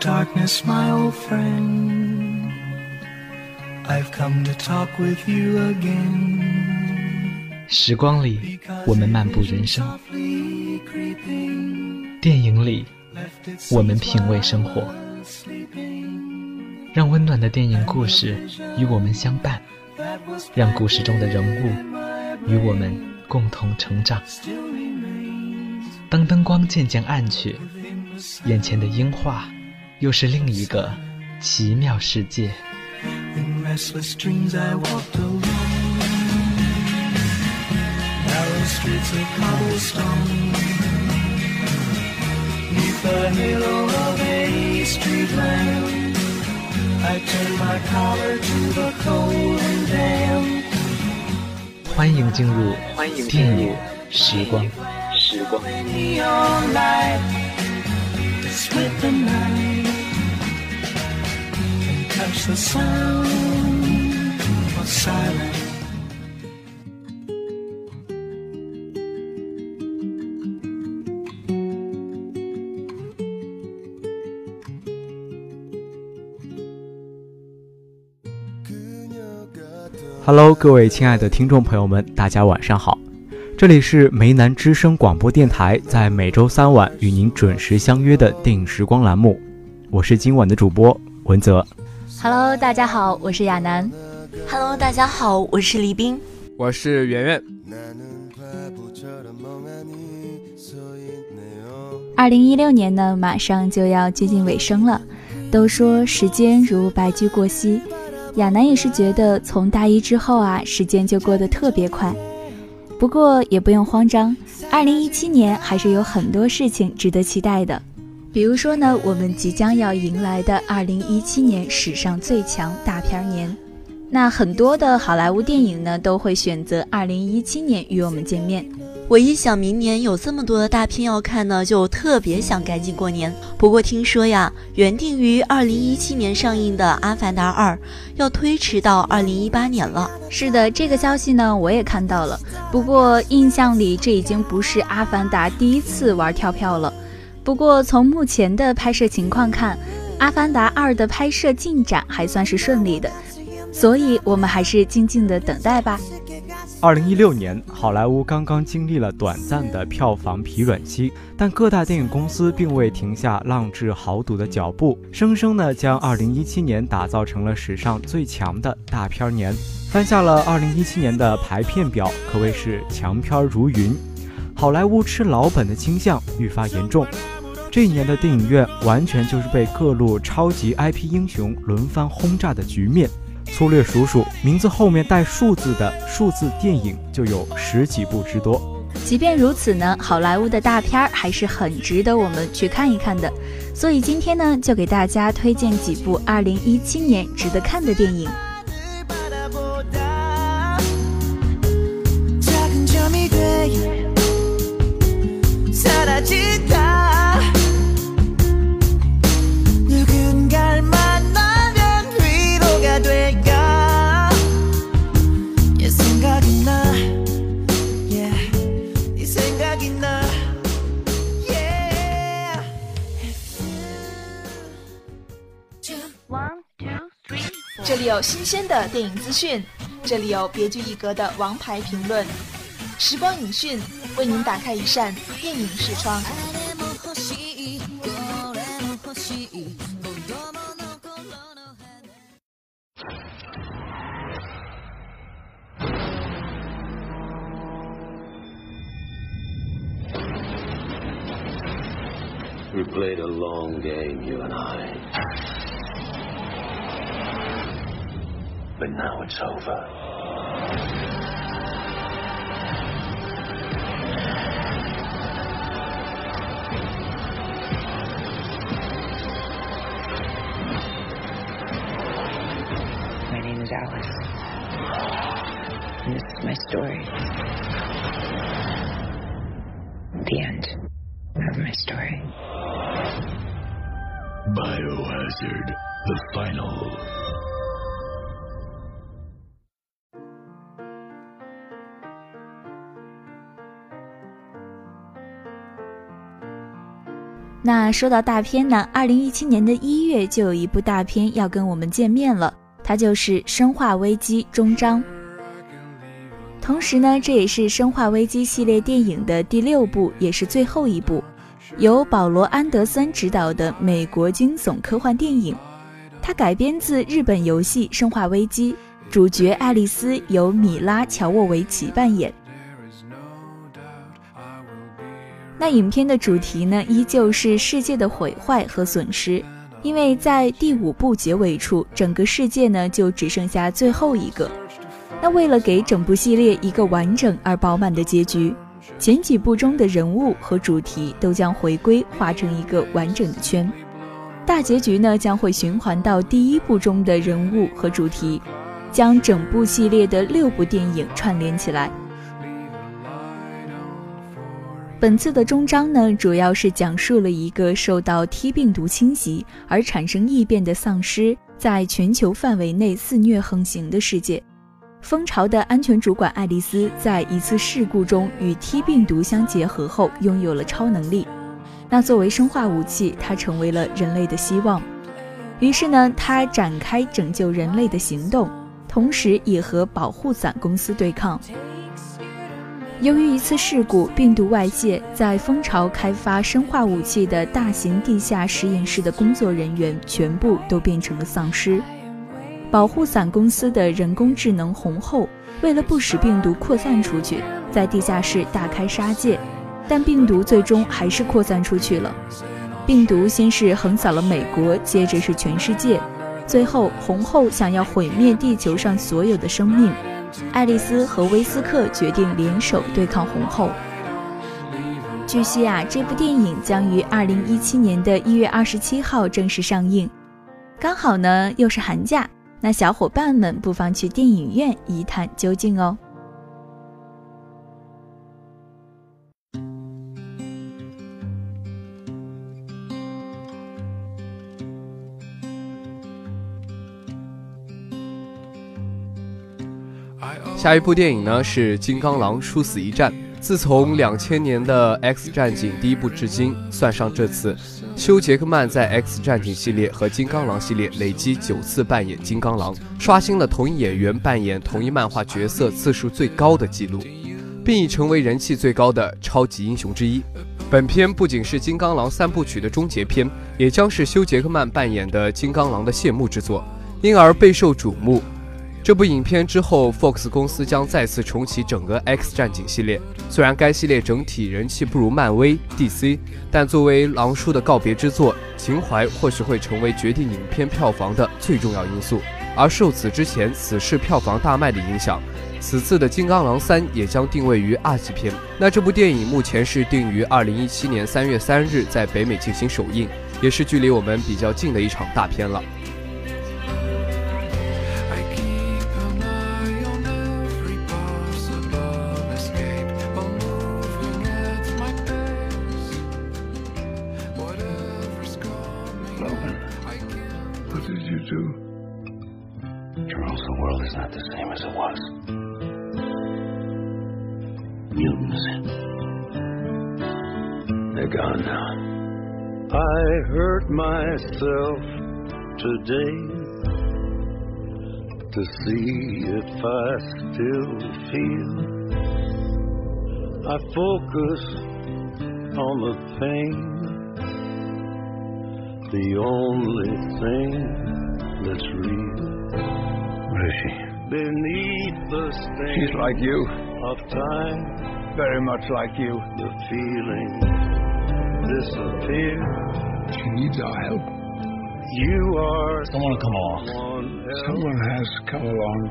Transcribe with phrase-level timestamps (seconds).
[0.00, 2.52] darkness, my old friend.
[3.88, 6.42] I've come to talk with you again.
[7.68, 9.84] 时光里，我们漫步人生；
[12.20, 12.84] 电影里，
[13.70, 14.94] 我们品味生活。
[16.92, 18.36] 让温暖的电影故事
[18.78, 19.60] 与我们相伴，
[20.54, 21.68] 让故事中的人物
[22.48, 22.96] 与我们
[23.28, 24.22] 共同成长。
[26.08, 27.56] 当灯光渐渐暗去，
[28.44, 29.46] 眼前的樱花
[29.98, 30.92] 又是另一个
[31.40, 32.50] 奇妙世界。
[51.94, 52.74] 欢迎进入
[53.30, 53.74] 电影
[54.10, 54.62] 时光。
[55.14, 55.62] 时光。
[80.24, 82.98] Hello，各位亲爱的听众朋友们，大家晚上好。
[83.56, 89.40] 这里是梅南之声广播电台，在每周三晚与您准时相约的电影时光栏目，
[89.90, 91.64] 我是今晚的主播文泽。
[92.28, 93.88] Hello，大家好，我是亚楠。
[94.50, 96.20] Hello，大家好，我是李冰。
[96.56, 97.42] 我是圆圆。
[102.16, 105.00] 二零一六年呢，马上就要接近尾声了。
[105.52, 107.80] 都说时间如白驹过隙，
[108.34, 112.12] 亚楠也是觉得从大一之后啊，时间就过得特别快。
[112.98, 114.36] 不过也不用慌张，
[114.68, 117.80] 二零一七年还是有很多事情值得期待的。
[118.36, 123.56] 比如说呢，我们即将要迎来的二零一七年史上最强大片年，
[124.10, 128.66] 那很多的好莱坞电影呢都会选择二零一七年与我们见面。
[129.08, 133.34] 我一想明年有这么多的大片要看呢，就特别想赶紧过年。
[133.56, 137.72] 不过听说呀，原定于二零一七年上映的《阿凡达二》
[138.16, 140.10] 要推迟到二零一八年了。
[140.28, 142.38] 是的，这个消息呢我也看到了。
[142.70, 146.92] 不过印象里这已经不是《阿凡达》第一次玩跳票了。
[147.46, 149.76] 不过从目前的拍摄情况看，
[150.18, 153.08] 《阿凡达二》的拍摄进展还算是顺利的，
[153.72, 155.96] 所以我们还是静静的等待吧。
[156.80, 169.54] 二零一六年，好莱坞刚刚经历了短暂的票房疲软期，但各大电影公司并未停下浪掷豪赌的脚步，生生的将二零一七年打造成了史上最强的大片年。
[169.92, 173.96] 翻下了二零一七年的排片表，可谓是强片如云。
[174.58, 177.06] 好莱坞吃老本的倾向愈发严重，
[177.76, 183.06] 这一年的电影院完全就是被各路超级 IP 英雄轮番轰炸的局面。
[183.52, 188.82] 粗略数数，名字后面带数字的数字电影就有十几部之多。
[189.04, 193.30] 即便如此呢，好莱坞的大片儿还是很值得我们去看一看的。
[193.74, 198.26] 所以今天呢，就给大家推荐几部二零一七年值得看的电影。
[228.16, 229.62] 有新鲜的电影资讯，
[230.02, 232.26] 这里有别具一格的王牌评论。
[232.98, 233.78] 时光影讯
[234.16, 236.22] 为您打开一扇电影视窗。
[252.74, 255.05] We played a long game, you and I.
[258.78, 261.05] But now it's over.
[297.66, 302.54] 那说到大片呢，二零一七年的一月就有一部大片要跟我们见面了，
[302.84, 305.00] 它就是《生化危机：终章》。
[306.62, 311.20] 同时呢，这也是《生化危机》系列电影的第六部，也是最后一部，
[311.78, 315.52] 由保罗·安德森执导的美国惊悚科幻电影。
[316.22, 318.72] 它改编自日本游戏《生化危机》，
[319.10, 322.32] 主角爱丽丝由米拉·乔沃维奇扮演。
[325.68, 329.44] 那影片的主题呢，依旧是世界的毁坏和损失，
[329.82, 334.48] 因为在第五部结尾处，整个世界呢就只剩下最后一个。
[335.20, 338.54] 那为了给整部系列一个完整而饱满的结局，
[338.96, 343.68] 前几部中的人物和主题都将回归，画成一个完整的圈。
[344.46, 348.40] 大结局呢将会循环到第一部中的人物和主题，
[348.92, 351.90] 将整部系列的六部电影串联起来。
[354.98, 364.42] 本次的终章呢，主要是讲述了一个受到 T 病毒侵袭而产生异变的丧尸在全球范围内肆虐横行的世界。
[365.02, 371.28] 蜂巢的安全主管爱丽丝在一次事故中与 T 病毒相结合后，拥有了超能力。
[371.90, 374.82] 那作为生化武器，它成为了人类的希望。
[375.60, 378.48] 于是呢，他展开拯救人类的行动，
[378.88, 381.38] 同时也和保护伞公司对抗。
[383.02, 391.78] 由于一次事故，病毒外泄，在蜂巢开发生化武器的大型地下实验室的工作人员全部都变成了丧尸。
[392.70, 395.28] 保护伞公司的人工智能红后，
[395.60, 397.40] 为了不使病毒扩散出去，
[397.70, 399.38] 在地下室大开杀戒，
[399.86, 402.14] 但病毒最终还是扩散出去了。
[402.86, 406.00] 病毒先是横扫了美国，接着是全世界，
[406.46, 409.92] 最后红后想要毁灭地球上所有的生命。
[410.52, 413.70] 爱丽丝和威斯克决定联手对抗红后。
[415.26, 420.08] 据悉啊，这部电影将于二零一七年的一月二十七号正式上映，
[420.78, 422.28] 刚好呢又是寒假，
[422.60, 425.98] 那小伙伴们不妨去电影院一探究竟哦。
[440.66, 443.12] 下一部电影呢是《金刚狼：殊死一战》。
[443.40, 447.56] 自从两千年的《X 战警》第一部至今，算上这次，
[447.94, 456.98] 休·杰克曼在《X 战警》系列和《金刚狼》系列累计九次扮演金刚狼，刷新了同一演员扮演同一漫画角色次数最高的记录，
[457.64, 460.20] 并已成为人气最高的超级英雄之一。
[460.68, 466.64] 本片不仅是《金刚狼》三部曲的终结篇，也将是休·杰克曼扮演的金刚狼的谢幕之作，
[467.02, 468.20] 因而备受瞩目。
[468.86, 473.00] 这部影片之后，Fox 公司将再次重启整个 X 战警系列。
[473.28, 476.16] 虽然该系列整体人气不如漫威、DC，
[476.52, 482.20] 但作为狼叔的告别之作，情怀或许会成为决定影片票房的最重要因素。
[482.54, 485.20] 而受此之前死侍票房大卖的影响，
[485.58, 488.32] 此次的《金刚狼三》也将定位于二级片。
[488.56, 493.08] 那这部电影目前是定于二零一七年三月三日在北美进行首映，
[493.42, 495.60] 也是距离我们比较近的一场大片了。
[528.64, 530.72] See if I still
[531.10, 531.52] feel.
[533.48, 534.42] I focus
[535.56, 536.56] on the pain,
[538.90, 540.50] the only thing
[541.44, 542.26] that's real.
[543.32, 543.72] Where is she?
[544.08, 546.38] Beneath the stain She's like you.
[546.86, 547.60] Of time,
[548.16, 549.20] very much like you.
[549.38, 550.30] The feeling
[551.50, 552.76] disappears.
[553.16, 554.04] She needs our help.
[554.92, 556.95] You are someone come along.
[557.26, 558.82] Someone has come along.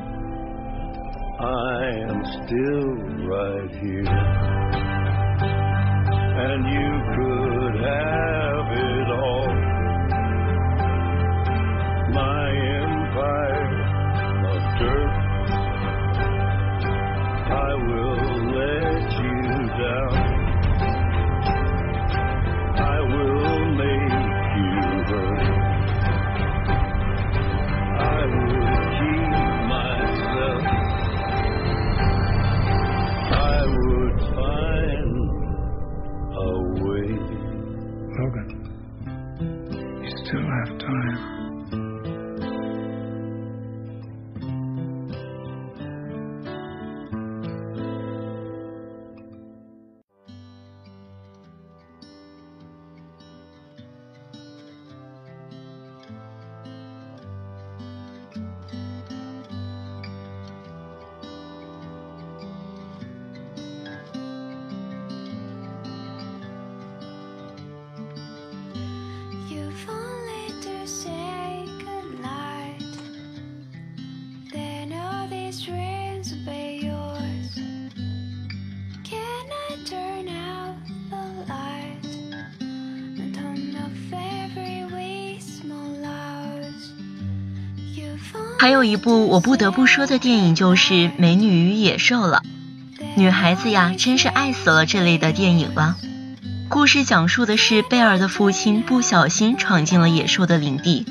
[1.40, 2.92] I am still
[3.32, 4.12] right here.
[6.44, 8.25] And you could have
[40.66, 41.35] Time.
[88.66, 92.42] 还有一部我不得不说的电影就是《美女与野兽》了。
[93.16, 95.98] 女孩子呀，真是爱死了这类的电影了。
[96.68, 101.06] 故事讲述的是贝尔的父亲不小心闯进了野兽的领地，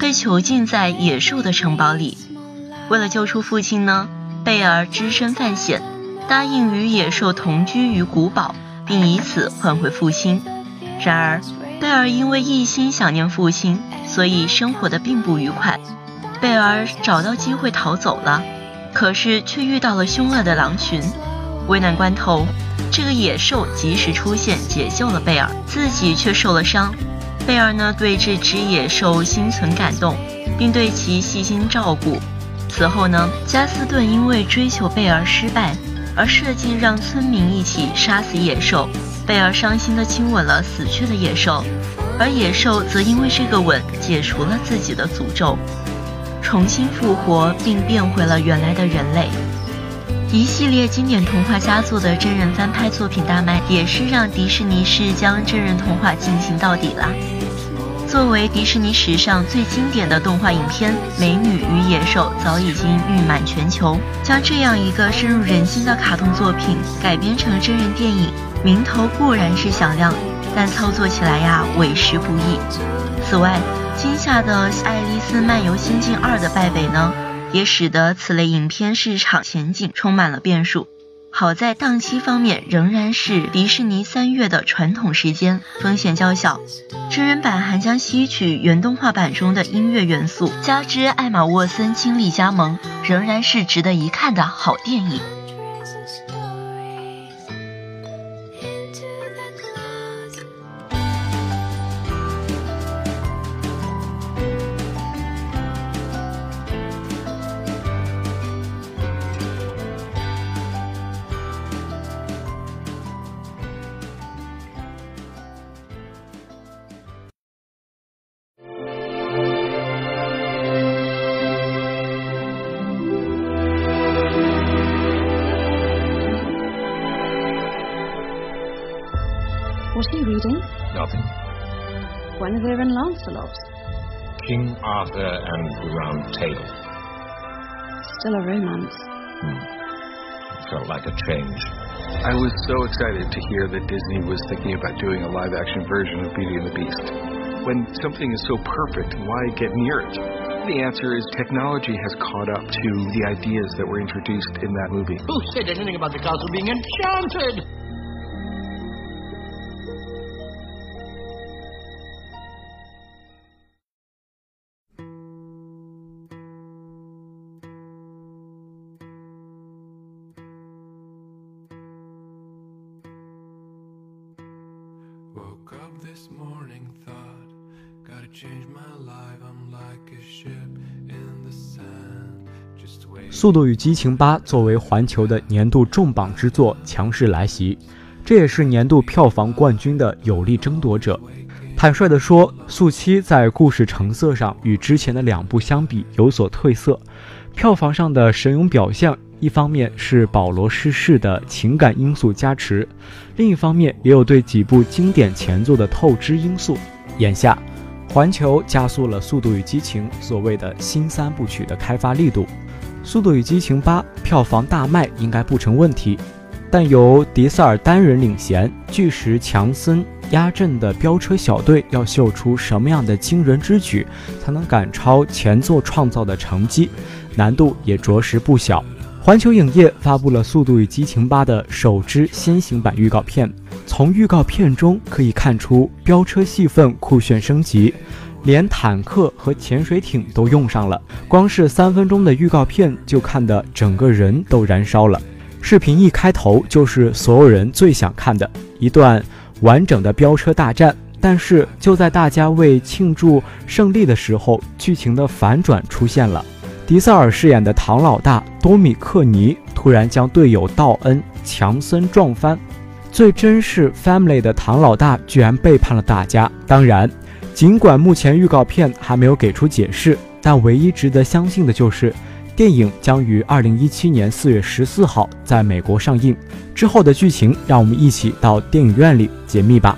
[0.00, 2.18] 被囚禁在野兽的城堡里。
[2.88, 4.08] 为了救出父亲呢，
[4.44, 5.80] 贝尔只身犯险，
[6.26, 10.42] 答应与野兽同居于古堡，并以此换回父亲。
[11.04, 11.40] 然而，
[11.80, 13.78] 贝尔因为一心想念父亲，
[14.08, 15.78] 所以生活的并不愉快。
[16.40, 18.42] 贝尔找到机会逃走了，
[18.94, 21.02] 可是却遇到了凶恶的狼群。
[21.68, 22.46] 危难关头，
[22.90, 26.92] 这个野兽及时出现，解救了贝尔，自己却受了伤。
[27.46, 30.16] 贝尔呢，对这只野兽心存感动，
[30.58, 32.18] 并对其细心照顾。
[32.68, 35.76] 此后呢，加斯顿因为追求贝尔失败，
[36.16, 38.88] 而设计让村民一起杀死野兽。
[39.26, 41.62] 贝尔伤心地亲吻了死去的野兽，
[42.18, 45.56] 而野兽则因为这个吻解除了自己的诅咒，
[46.42, 49.28] 重新复活并变回了原来的人类。
[50.32, 57.08] 一系列经典童话佳作的真人翻拍作品大卖，也是让迪士尼是将真人童话进行到底了。
[58.06, 63.96] 作为迪士尼史上最经典的动画影片，《美女与野兽》早已经誉满全球。
[64.22, 68.32] 将这样一个深入人心的卡通作品改编成真人电影，
[68.64, 70.12] 名头固然是响亮，
[70.54, 72.58] 但操作起来呀，委实不易。
[73.24, 73.60] 此外，
[74.02, 77.12] 今夏的《爱丽丝漫游仙境二》的败北呢？
[77.52, 80.88] 也使得此类影片市场前景充满了变数。
[81.28, 86.62] 好在档期方面仍然是迪士尼三月的传统时间，风险较小。
[87.10, 95.20] 真人版还将吸取原动画版中的音乐元素，加之艾玛沃森倾力加盟，仍然是值得一看的好电影。
[132.80, 133.52] And Lancelot.
[134.48, 136.68] King Arthur and the Round Table.
[138.18, 138.96] Still a romance.
[139.44, 139.60] Hmm.
[140.72, 141.60] Felt like a change.
[142.24, 145.84] I was so excited to hear that Disney was thinking about doing a live action
[145.88, 147.06] version of Beauty and the Beast.
[147.68, 150.16] When something is so perfect, why get near it?
[150.16, 154.88] The answer is technology has caught up to the ideas that were introduced in that
[154.88, 155.20] movie.
[155.20, 157.79] Who said anything about the castle being enchanted?
[176.36, 177.50] morning thought
[178.06, 180.50] gotta change my life like a ship
[181.08, 181.80] in the sand
[183.30, 187.78] 速度与激情八作为环球的年度重磅之作强势来袭，
[188.24, 191.18] 这也是年度票房冠军的有力争夺者。
[191.76, 196.98] 坦率地说，速七在故事成色上与之前的两部相比有所褪色，
[197.54, 202.86] 票房上的神勇表现一方面是保罗逝世的情感因素加持，
[203.36, 206.76] 另一方面也有对几部经典前作的透支因素。
[207.18, 207.58] 眼下，
[208.12, 212.42] 环球加速了《速度与激情》所谓的新三部曲的开发力度，
[213.02, 216.18] 《速度与激情八》票房大卖应该不成问题。
[216.70, 224.06] 但由迪塞尔单人领衔，巨石强森压阵的飙车小队要秀出什么样的惊人之举，
[224.44, 226.90] 才能赶超前作创造的成绩，
[227.34, 228.84] 难度也着实不小。
[229.22, 233.52] 环球影业发布了《速度与激情八》的首支先行版预告片，
[233.86, 237.94] 从预告片中可以看出飙车戏份酷炫升级，
[238.44, 241.00] 连坦克和潜水艇都用上了。
[241.28, 245.20] 光是三分钟的预告片就看得整个人都燃烧了。
[245.60, 249.22] 视频一开头就是所有人最想看的一段
[249.60, 256.42] 完整的飙车大战，但是就在大家为庆祝胜利的时候，剧情的反转出现了。
[256.90, 262.58] 迪塞尔饰演的唐老大多米克尼突然将队友道恩、强森撞翻，
[263.12, 266.50] 最真是 family 的唐老大居然背叛了大家。
[266.66, 267.08] 当然。
[267.54, 272.12] 尽管目前预告片还没有给出解释，但唯一值得相信的就是，
[272.56, 276.34] 电影将于二零一七年四月十四号在美国上映。
[276.74, 279.96] 之后的剧情，让我们一起到电影院里解密吧。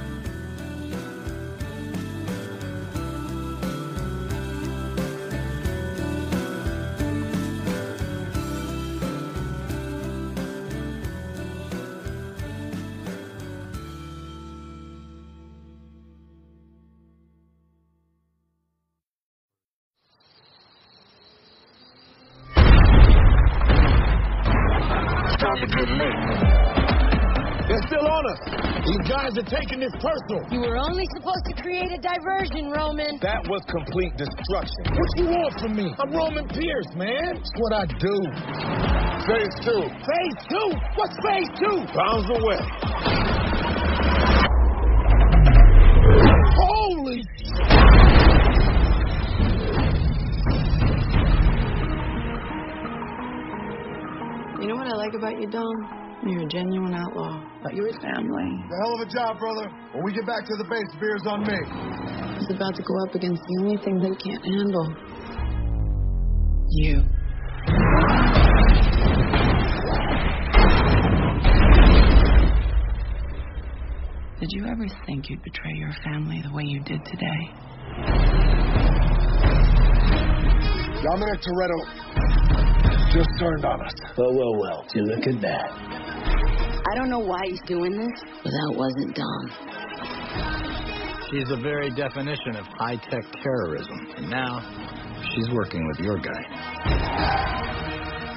[29.13, 30.41] Taking this personal.
[30.51, 33.19] You were only supposed to create a diversion, Roman.
[33.21, 34.83] That was complete destruction.
[34.89, 35.95] What you want from me?
[35.99, 37.37] I'm Roman Pierce, man.
[37.37, 38.17] It's what I do.
[39.29, 39.83] Phase two.
[39.85, 40.69] Phase two?
[40.97, 41.85] What's phase two?
[41.93, 42.61] Bounds away.
[46.57, 47.23] Holy
[54.61, 56.02] You know what I like about you, Dom?
[56.25, 58.47] You're a genuine outlaw, but you're his family.
[58.71, 59.69] The hell of a job, brother.
[59.93, 61.59] When we get back to the base, beer's on me.
[62.39, 64.87] He's about to go up against the only thing they can't handle.
[66.71, 67.03] You.
[74.39, 77.51] Did you ever think you'd betray your family the way you did today?
[81.03, 82.23] Dominic Toretto
[83.13, 83.93] just turned on us.
[84.17, 84.87] Well, well, well.
[84.95, 86.12] You look at that.
[86.93, 89.51] I don't know why he's doing this, but that wasn't Dom.
[91.31, 94.13] She's the very definition of high tech terrorism.
[94.19, 94.61] And now,
[95.35, 96.45] she's working with your guy.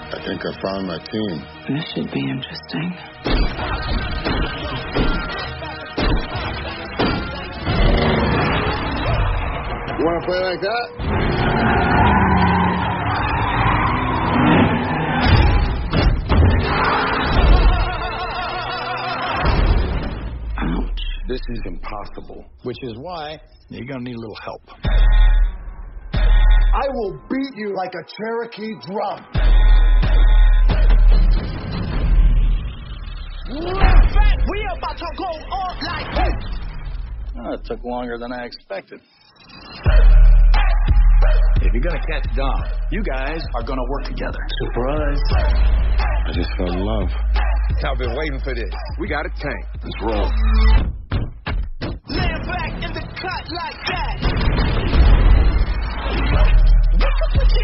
[0.08, 1.44] I think I found my team.
[1.68, 2.96] This should be interesting.
[9.92, 11.85] You want to play like that?
[21.36, 22.46] This is impossible.
[22.64, 24.62] Which is why you're going to need a little help.
[26.14, 29.20] I will beat you like a Cherokee drum.
[33.52, 36.60] We about to go off like this.
[37.38, 39.02] Oh, it took longer than I expected.
[41.58, 44.40] If you're gonna catch Dom, you guys are gonna work together.
[44.64, 45.20] Surprise.
[46.28, 47.10] I just fell in love.
[47.84, 48.74] I've been waiting for this.
[49.00, 49.66] We got a tank.
[49.84, 50.95] Let's roll
[53.56, 54.16] like that.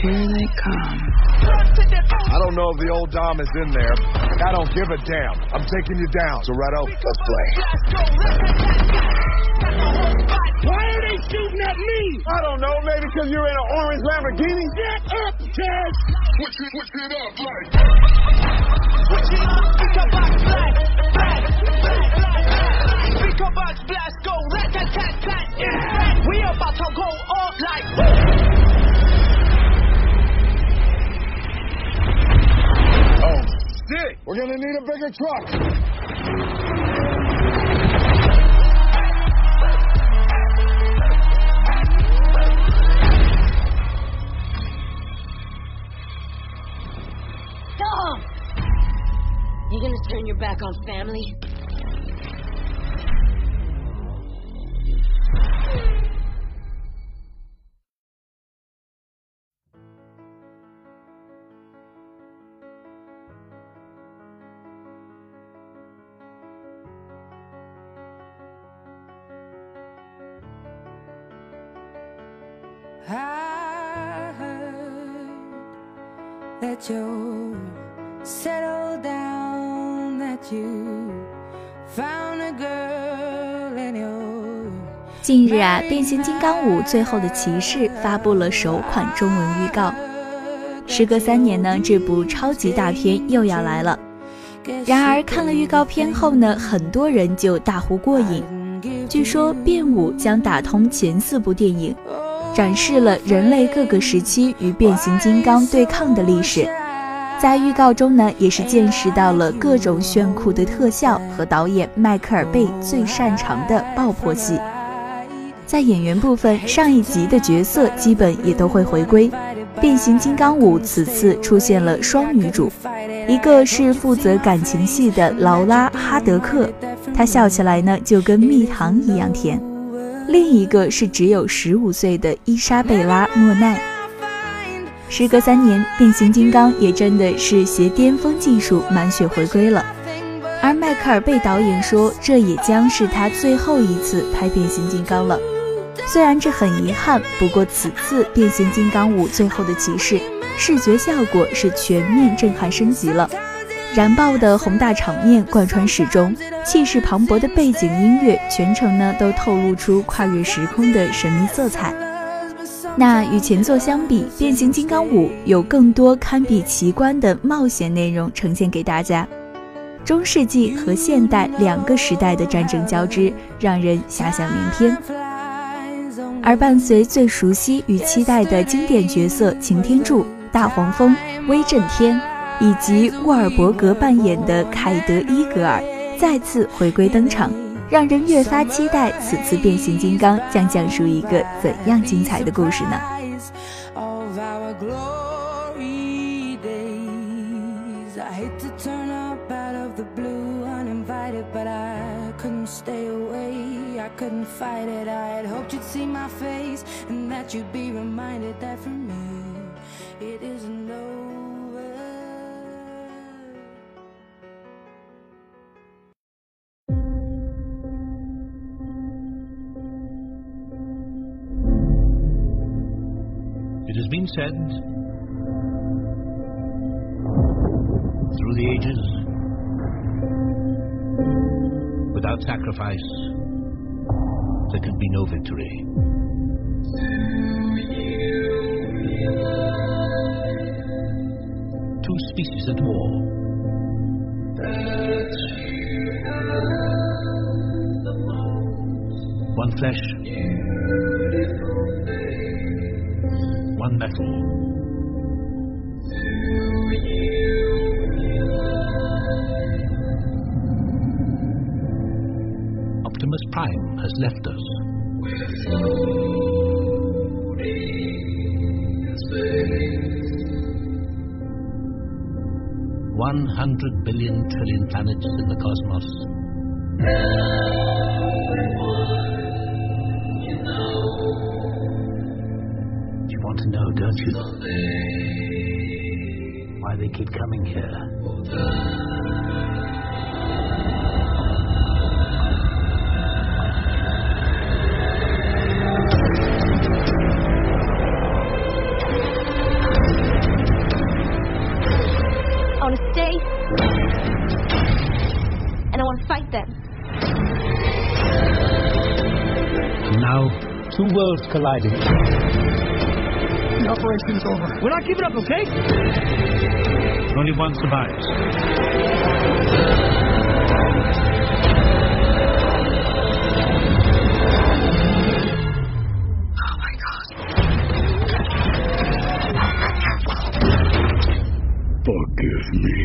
[0.02, 1.00] Here they come.
[2.32, 3.96] I don't know if the old Dom is in there.
[4.18, 5.36] I don't give a damn.
[5.54, 6.42] I'm taking you down.
[6.48, 7.48] Soretto, let's play.
[10.62, 12.24] Why are they shooting at me?
[12.26, 12.76] I don't know.
[12.86, 14.66] Maybe because you're in an orange Lamborghini?
[14.78, 15.92] Get up, Ted!
[16.38, 17.70] Switch it, switch it up, like.
[19.06, 21.41] Switch it up, speaker box, black, black, black,
[23.50, 23.76] black.
[23.88, 25.48] Blast, go, rat, tat, tat, tat.
[25.58, 26.28] Yeah.
[26.30, 27.86] We about to go off like.
[33.24, 33.42] Oh,
[33.90, 34.18] shit!
[34.26, 35.46] We're gonna need a bigger truck.
[47.78, 48.18] Dom!
[49.72, 51.51] You gonna turn your back on family?
[85.88, 89.94] 《变形金刚五：最后的骑士》发布了首款中文预告。
[90.88, 93.98] 时隔三年呢，这部超级大片又要来了。
[94.86, 98.44] 然而看了预告片后呢，很多人就大呼过瘾。
[99.08, 101.96] 据说变五将打通前四部电影，
[102.54, 106.68] 展示了人类各个时期与变形金刚对抗的历史。
[107.40, 114.60] 在预告中呢，也是见识到了各种炫酷的特效和导演迈克尔贝最擅长的爆破戏。
[115.72, 119.32] 在演员部分，上一集的角色基本也都会回归。
[119.80, 122.70] 变形金刚五此次出现了双女主，
[123.26, 126.70] 一个是负责感情戏的劳拉哈德克，
[127.14, 129.58] 她笑起来呢就跟蜜糖一样甜；
[130.28, 133.82] 另一个是只有十五岁的伊莎贝拉诺奈。
[135.08, 139.86] 时隔三年，变形金刚也真的是携巅峰技术满血回归了。
[140.62, 145.40] 而迈克尔贝导演说，这也将是他最后一次拍变形金刚了。
[146.08, 150.16] 虽然这很遗憾，不过此次《变形金刚五：最后的骑士》
[150.58, 153.30] 视觉效果是全面震撼升级了，
[153.96, 156.36] 燃爆的宏大场面贯穿始终，
[156.66, 161.94] 气势磅礴的背景音乐全程呢都透露出跨越时空的神秘色彩。
[162.98, 169.26] 那与前作相比，《变形金刚五》有更多堪比奇观的冒险内容呈现给大家，
[170.04, 174.98] 中世纪和现代两个时代的战争交织，让人遐想连篇。
[176.44, 181.16] 而伴随最熟悉与期待的经典角色擎天柱、大黄蜂、
[181.48, 182.20] 威震天，
[182.60, 185.82] 以及沃尔伯格扮演的凯德伊格尔
[186.20, 187.52] 再次回归登场，
[187.90, 193.00] 让人越发期待此次变形金刚将讲述一个怎样精彩的故事呢？
[204.18, 205.08] ？couldn't fight it.
[205.08, 209.58] I had hoped you'd see my face and that you'd be reminded that for me
[210.20, 211.12] it isn't over.
[223.88, 224.54] It has been said
[228.38, 229.00] through the ages
[232.14, 233.41] without sacrifice
[234.72, 235.86] there can be no victory.
[242.04, 243.32] Two species at war.
[249.56, 250.02] One flesh,
[253.78, 254.62] one metal.
[263.06, 264.61] Optimus Prime has left us.
[273.32, 276.08] One hundred billion trillion planets in the cosmos.
[283.30, 284.34] You want to know, don't you?
[286.82, 289.01] Why they keep coming here.
[310.32, 311.92] Two worlds colliding.
[313.82, 314.80] The operation's over.
[314.82, 315.66] We're not giving up, okay?
[317.38, 318.26] Only one survives.
[326.56, 327.28] Oh my God.
[332.06, 332.98] Forgive me.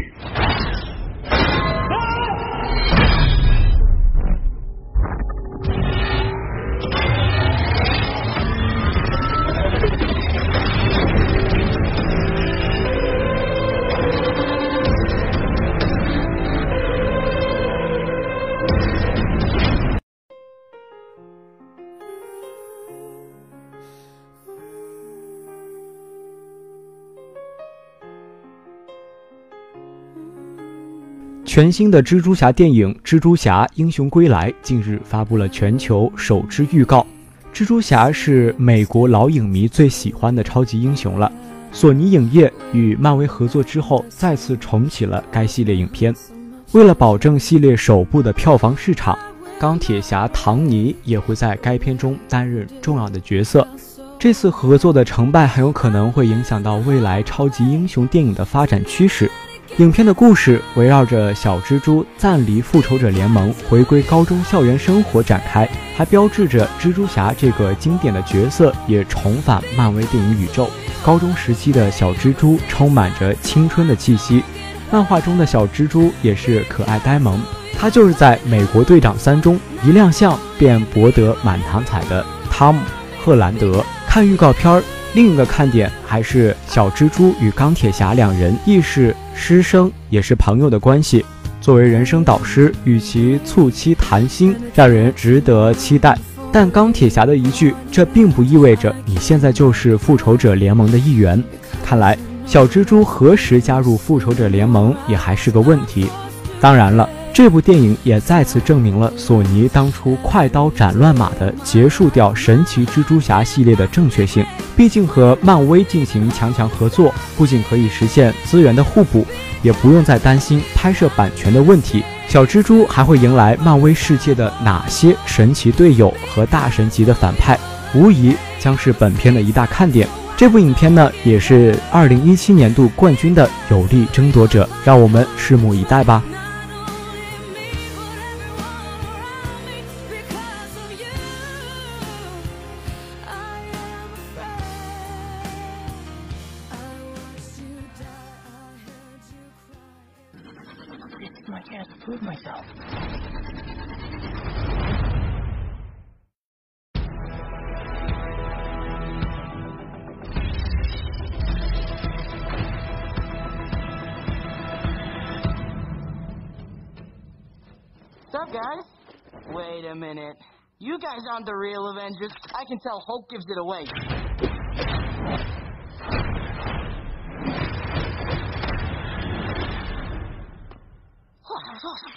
[31.57, 37.07] 全新的蜘蛛侠电影《蜘蛛侠：英雄归来》近日发布了全球首支预告。
[37.51, 41.33] 蜘蛛侠是美国老影迷最喜欢的超级英雄了。
[41.73, 46.15] 索尼影业与漫威合作之后，再次重启了该系列影片。
[46.73, 49.19] 为了保证系列首部的票房市场，
[49.59, 53.67] 钢铁侠唐尼也会在该片中担任重要的角色。
[54.19, 59.31] 这次合作的成败很有可能会影响到未来超级英雄电影的发展趋势。
[59.79, 70.71] 影片的故事围绕着小蜘蛛暂离复仇者联盟，回归高中校园生活展开，还标志着蜘蛛侠这个经典的角色也重返漫威电影宇宙。
[71.05, 74.43] 高中时期的小蜘蛛充满着青春的气息，
[74.91, 77.39] 漫画中的小蜘蛛也是可爱呆萌。
[77.79, 82.81] 他就是在《美国队长三》中一亮相便博得满堂彩的汤姆·
[83.23, 83.85] 赫兰德。
[84.09, 84.83] 看预告片儿。
[85.17, 91.25] 另一个看点还是小蜘蛛与钢铁侠两人亦是师生也是朋友的关系。
[91.59, 96.19] 作为人生导师，与其促膝谈心，让人值得期待。
[96.53, 101.43] 但钢铁侠的一句“这并不意味着你现在就是复仇者联盟的一员”，
[101.83, 106.11] 看来小蜘蛛何时加入复仇者联盟也还是个问题。
[106.61, 107.09] 当然了。
[107.37, 114.43] 这部电影也再次证明了索尼当初快刀斩乱麻的结束掉神奇蜘蛛侠系列的正确性。
[114.75, 119.27] 毕竟和漫威进行强强合作，不仅可以实现资源的互补，
[119.61, 122.03] 也不用再担心拍摄版权的问题。
[122.27, 127.59] 小蜘蛛还会迎来漫威世界的哪些神奇队友和大神级的反派，
[127.95, 130.09] 无疑将是本片的一大看点。
[130.39, 136.25] 这部影片呢，也是二零一七年度冠军的有力争夺者，让我们拭目以待吧。
[171.37, 172.33] You guys aren't the real Avengers.
[172.55, 173.85] I can tell Hulk gives it away.
[181.45, 182.13] Oh, that's awesome.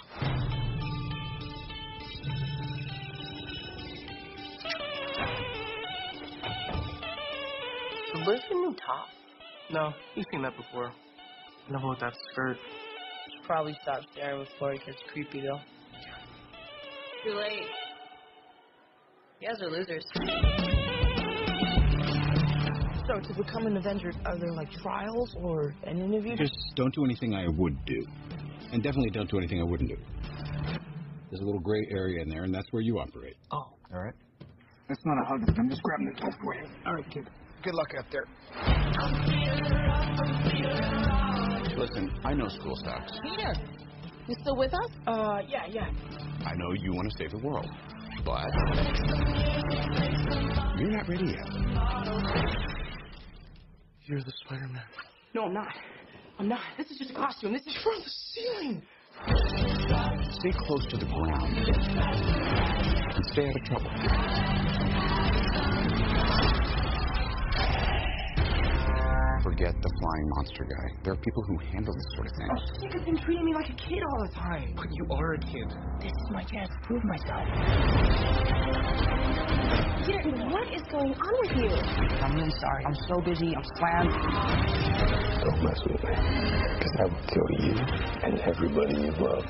[8.26, 9.08] Where's your new top?
[9.70, 10.92] No, you've seen that before.
[11.70, 12.56] Never with that skirt.
[13.32, 15.60] Should probably stop staring before it gets creepy, though.
[17.24, 17.68] Too late.
[19.40, 20.04] You guys are losers.
[23.06, 26.36] So, to become an Avenger, are there like trials or an interview?
[26.36, 28.06] Just don't do anything I would do.
[28.70, 29.96] And definitely don't do anything I wouldn't do.
[31.30, 33.36] There's a little gray area in there, and that's where you operate.
[33.50, 34.12] Oh, all right.
[34.88, 35.40] That's not a hug.
[35.58, 36.66] I'm just grabbing the top for you.
[36.84, 37.26] All right, kid.
[37.62, 38.26] Good luck out there.
[41.78, 43.12] Listen, I know school sucks.
[43.22, 43.54] Peter,
[44.28, 44.90] you still with us?
[45.06, 45.88] Uh, yeah, yeah.
[46.44, 47.68] I know you want to save the world,
[48.24, 48.52] but
[50.78, 51.48] you're not ready yet.
[54.04, 54.82] You're the Spider-Man.
[55.34, 55.74] No, I'm not.
[56.38, 56.60] I'm not.
[56.78, 57.52] This is just a costume.
[57.52, 58.82] This is from the ceiling.
[60.32, 61.56] Stay close to the ground
[63.14, 63.90] and stay out of trouble.
[69.42, 70.94] Forget the flying monster guy.
[71.02, 72.48] There are people who handle this sort of thing.
[72.50, 74.74] I'm sick of him treating me like a kid all the time.
[74.76, 75.68] But you are a kid.
[75.98, 77.46] This is my chance to prove myself.
[80.04, 81.70] Peter, what is going on with you?
[82.20, 82.84] I'm really sorry.
[82.84, 83.56] I'm so busy.
[83.56, 84.12] I'm slammed.
[85.40, 86.12] Don't mess with me.
[86.76, 87.74] Because I will kill you
[88.22, 89.44] and everybody you love.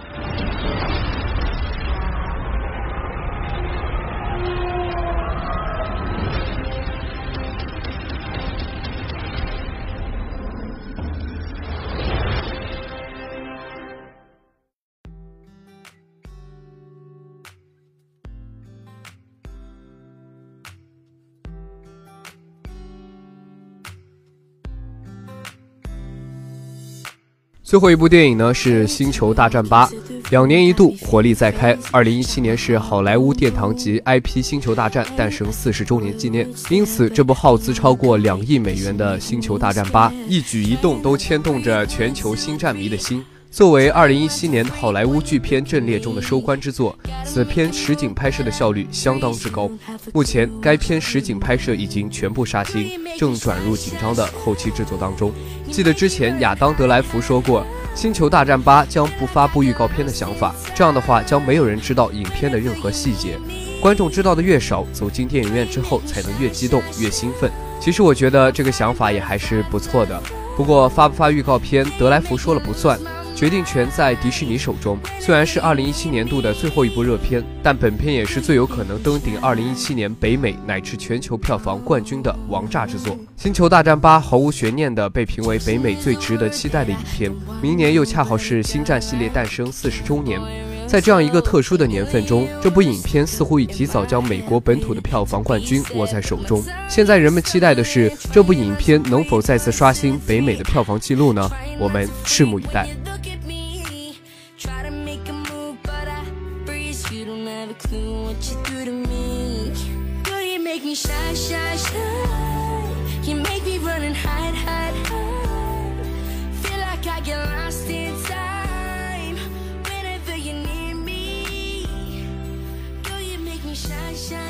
[27.70, 29.86] 最后一部电影呢是《星球大战八》，
[30.32, 31.78] 两年一度，火力再开。
[31.92, 43.24] 二零一七年是好莱坞殿堂级 IP《星球大战》诞生四十周年纪念，因此这部耗资超过两亿美元的《星球大战八》，一举一动都牵动着全球星战迷的心。
[43.50, 49.68] 作为2017年好莱坞巨片阵列中的收官之作，此片实景拍摄的效率相当之高。
[50.14, 55.32] 目前，该片实景拍摄已经全部杀青，正转入紧张的后期制作当中。
[55.68, 63.36] 记得之前亚当·德莱福说过，《星球大战八》将不发布预告片的想法，这样的话将没有人知道影片的任何细节，
[63.82, 67.50] 观众知道的越少，走进电影院之后才能越激动、越兴奋。
[67.80, 70.22] 其实我觉得这个想法也还是不错的。
[70.56, 72.98] 不过发不发预告片，德莱福说了不算。
[73.40, 74.98] 决定权在迪士尼手中。
[75.18, 83.16] 虽然是2017年度的最后一部热片，但本片也是最有可能登顶2017年北美乃至全球票房冠军的王炸之作。
[83.38, 87.32] 《星球大战八》毫无悬念地被评为北美最值得期待的影片。
[87.62, 90.38] 明年又恰好是星战系列诞生四十周年。
[90.86, 96.62] 在这样一个特殊的年份中，这部影片似乎已提早将美国本土的票房冠军握在手中。
[96.90, 101.48] 现在人们期待的是这部影片能否再次刷新北美的票房纪录呢？
[101.78, 102.86] 我们拭目以待。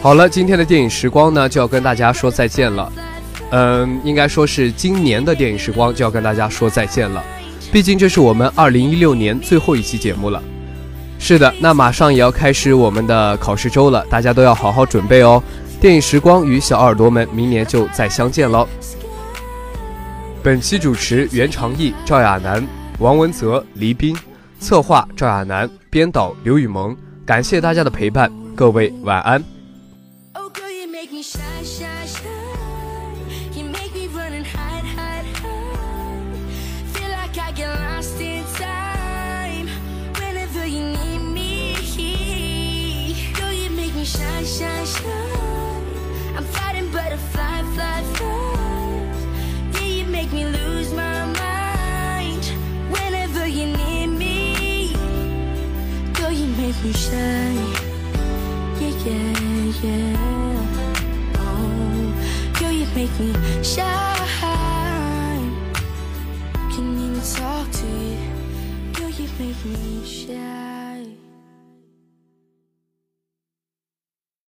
[0.02, 2.90] 好了，今天的电影时光呢就要跟大家说再见了。
[3.50, 7.22] 嗯，应该说是今年的电影时光就要跟大家说再见了。
[7.70, 10.42] 毕竟这是我们二零一六年最后一期节目了。
[11.18, 15.42] 是的，那马上也要开始我们的考试周了，大家都要好好准备哦。
[15.80, 18.68] 电影时光与小耳朵们明年就再相见喽。
[20.42, 22.62] 本期主持袁长义、赵亚楠、
[22.98, 24.14] 王文泽、黎斌，
[24.58, 26.94] 策划赵亚楠，编导刘雨萌。
[27.24, 29.42] 感谢大家的陪伴，各位晚安。
[63.18, 63.88] Make me shine.
[66.72, 68.18] Can even talk to you.
[68.92, 70.69] Girl, you make me shine.